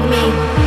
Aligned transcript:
with 0.00 0.10
me. 0.10 0.57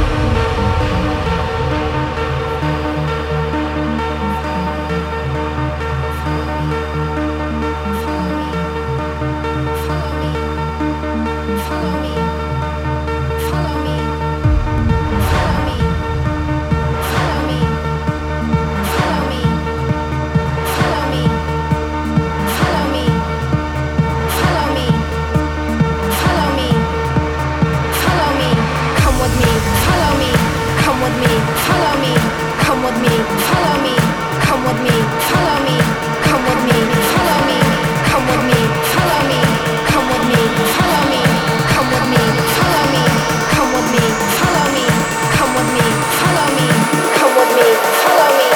me, 33.02 33.16
follow 33.48 33.76
me, 33.82 33.96
come 34.46 34.62
with 34.66 34.80
me, 34.86 34.96
follow 35.30 35.58
me, 35.66 35.78
come 36.26 36.44
with 36.46 36.62
me, 36.68 36.78
follow 37.12 37.40
me, 37.50 37.58
come 38.10 38.26
with 38.30 38.44
me, 38.50 38.60
follow 38.94 39.22
me, 39.30 39.40
come 39.90 40.08
with 40.12 40.26
me, 40.30 40.42
follow 40.76 41.04
me, 41.10 41.22
come 41.72 41.88
with 41.92 42.06
me, 42.12 42.22
follow 42.56 42.86
me, 42.94 43.04
come 43.54 43.70
with 43.74 43.88
me, 43.94 44.04
follow 44.38 44.66
me, 44.76 44.86
come 45.36 45.52
with 45.56 45.70
me, 45.76 45.86
follow 46.20 46.48
me, 46.58 46.68
come 47.18 47.34
with 47.38 47.52
me, 47.58 47.70
follow 47.98 48.30
me, 48.38 48.48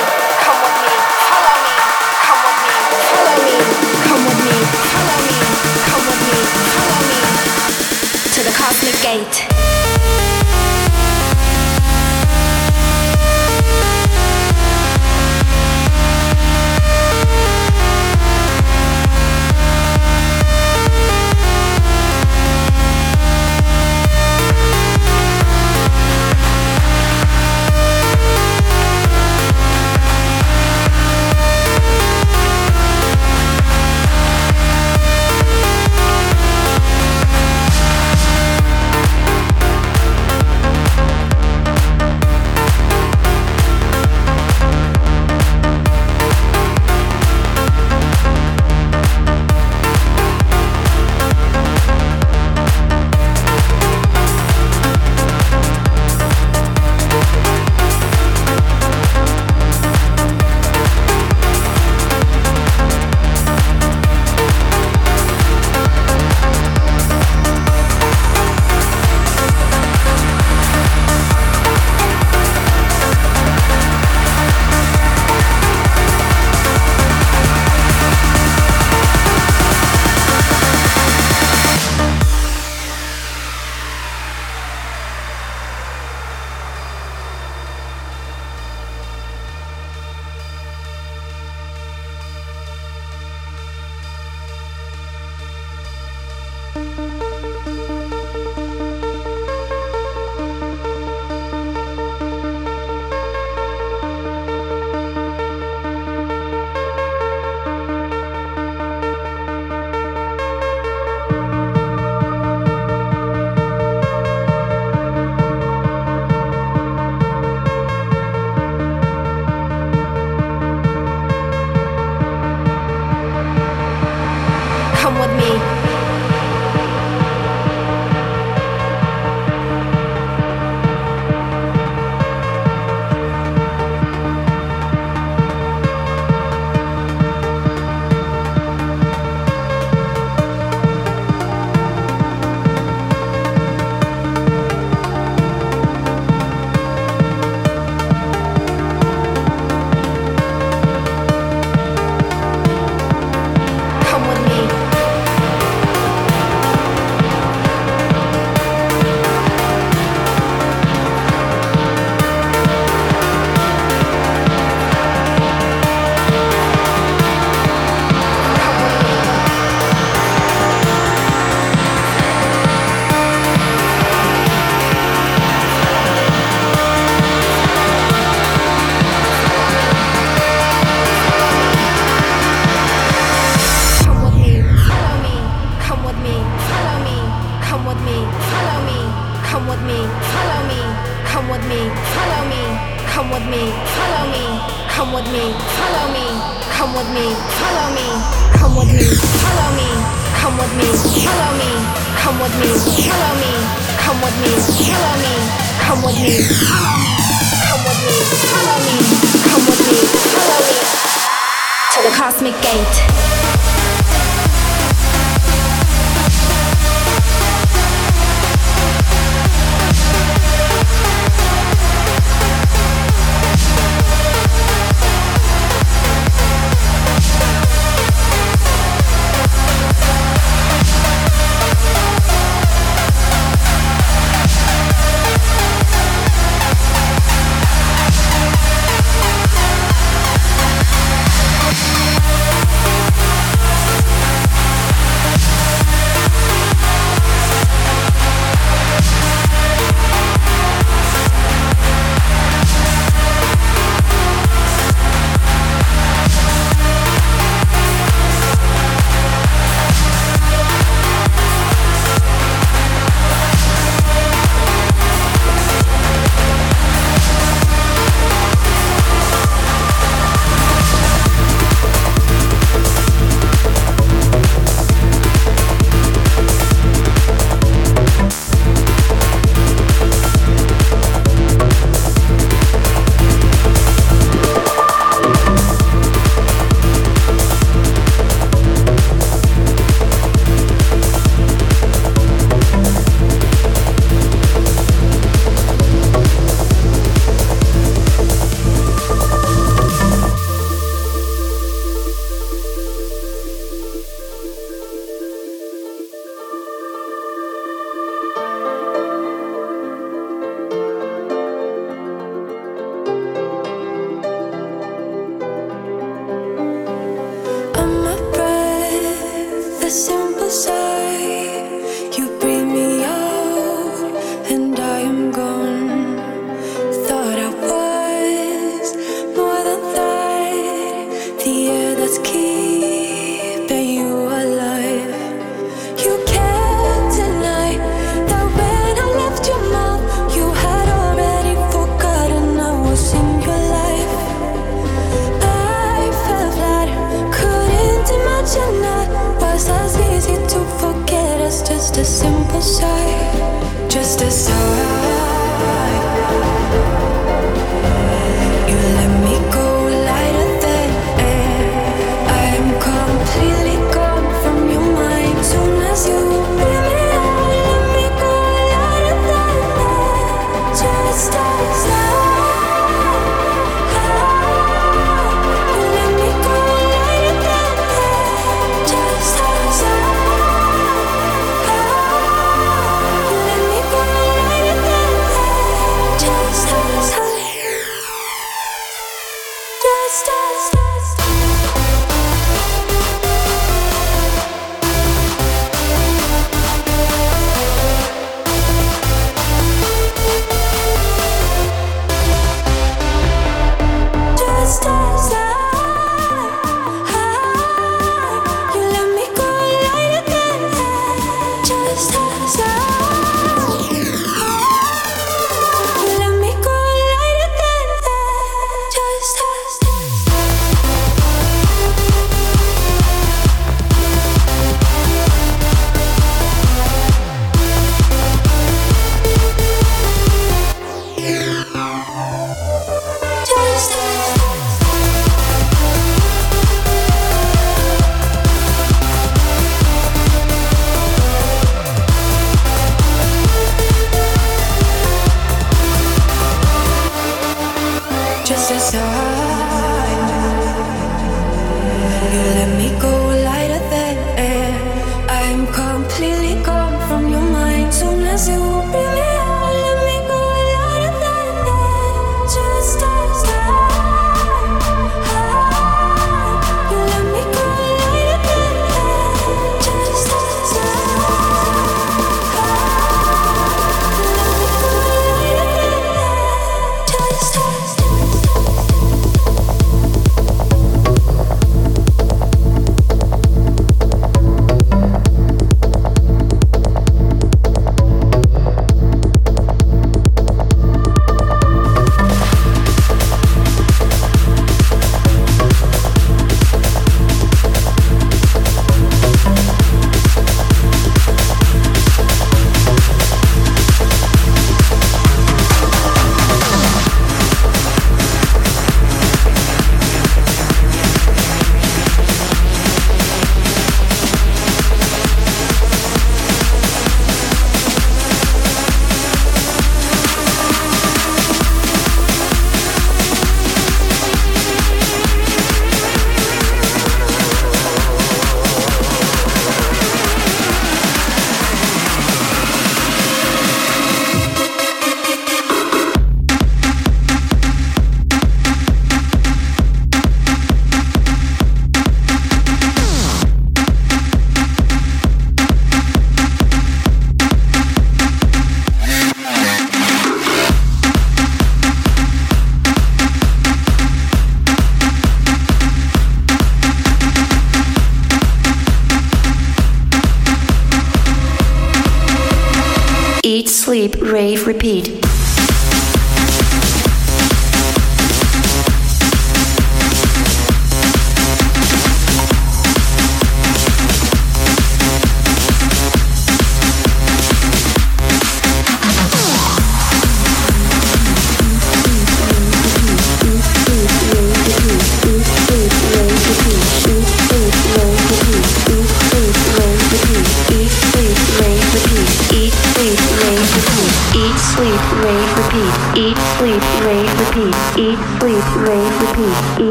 come 0.43 0.59
with 0.61 0.77
me, 0.83 0.93
follow 1.25 1.55
me, 1.65 1.73
come 2.25 2.41
with 2.45 2.59
me, 2.61 2.73
follow 3.09 3.37
me, 3.45 3.57
come 4.05 4.21
with 4.25 4.39
me, 4.45 4.55
follow 4.93 5.17
me, 5.25 5.37
come 5.89 6.03
with 6.05 6.21
me, 6.29 6.37
follow 6.75 7.01
me 7.09 7.19
to 8.35 8.39
the 8.43 8.53
cosmic 8.53 8.95
gate. 9.01 9.54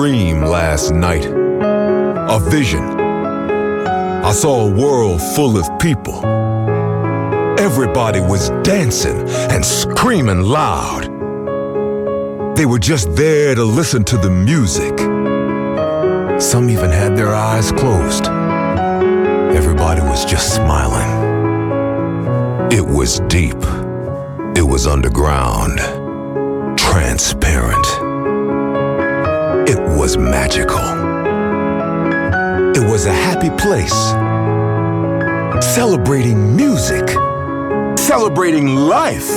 Dream 0.00 0.40
last 0.40 0.92
night, 0.92 1.26
a 1.26 2.38
vision. 2.48 2.82
I 2.82 4.32
saw 4.32 4.66
a 4.66 4.70
world 4.70 5.20
full 5.20 5.58
of 5.58 5.78
people. 5.78 6.24
Everybody 7.58 8.20
was 8.20 8.48
dancing 8.62 9.28
and 9.52 9.62
screaming 9.62 10.40
loud. 10.40 11.04
They 12.56 12.64
were 12.64 12.78
just 12.78 13.14
there 13.14 13.54
to 13.54 13.62
listen 13.62 14.02
to 14.04 14.16
the 14.16 14.30
music. 14.30 14.98
Some 16.40 16.70
even 16.70 16.88
had 16.88 17.14
their 17.14 17.34
eyes 17.34 17.70
closed. 17.70 18.24
Everybody 19.54 20.00
was 20.00 20.24
just 20.24 20.54
smiling. 20.54 21.10
It 22.72 22.86
was 22.86 23.20
deep. 23.28 23.62
It 24.56 24.66
was 24.66 24.86
underground. 24.86 25.78
Transparent. 26.78 27.99
It 29.70 29.78
was 29.96 30.16
magical. 30.16 30.80
It 32.74 32.84
was 32.90 33.06
a 33.06 33.12
happy 33.12 33.50
place. 33.50 33.94
Celebrating 35.64 36.56
music. 36.56 37.08
Celebrating 37.96 38.74
life. 38.74 39.30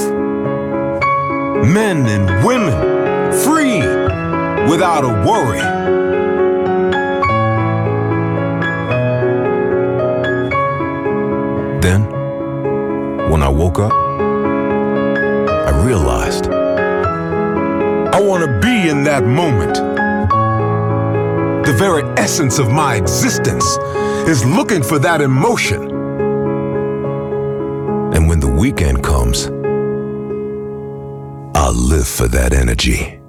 Men 1.68 2.08
and 2.08 2.44
women 2.44 2.74
free 3.44 3.82
without 4.68 5.04
a 5.04 5.14
worry. 5.30 5.62
Then, 11.80 12.10
when 13.30 13.44
I 13.44 13.50
woke 13.50 13.78
up, 13.78 13.94
I 13.94 15.86
realized 15.86 16.48
I 16.48 18.20
want 18.20 18.44
to 18.44 18.60
be 18.60 18.90
in 18.90 19.04
that 19.04 19.24
moment. 19.26 19.93
The 21.66 21.74
very 21.78 22.04
essence 22.18 22.60
of 22.60 22.70
my 22.70 22.96
existence 22.96 23.66
is 24.28 24.46
looking 24.46 24.84
for 24.84 25.00
that 25.00 25.22
emotion. 25.22 25.82
And 28.14 28.28
when 28.28 28.42
the 28.42 28.50
weekend 28.50 29.02
comes, 29.02 29.48
I'll 31.56 31.74
live 31.74 32.08
for 32.08 32.28
that 32.28 32.54
energy. 32.54 33.23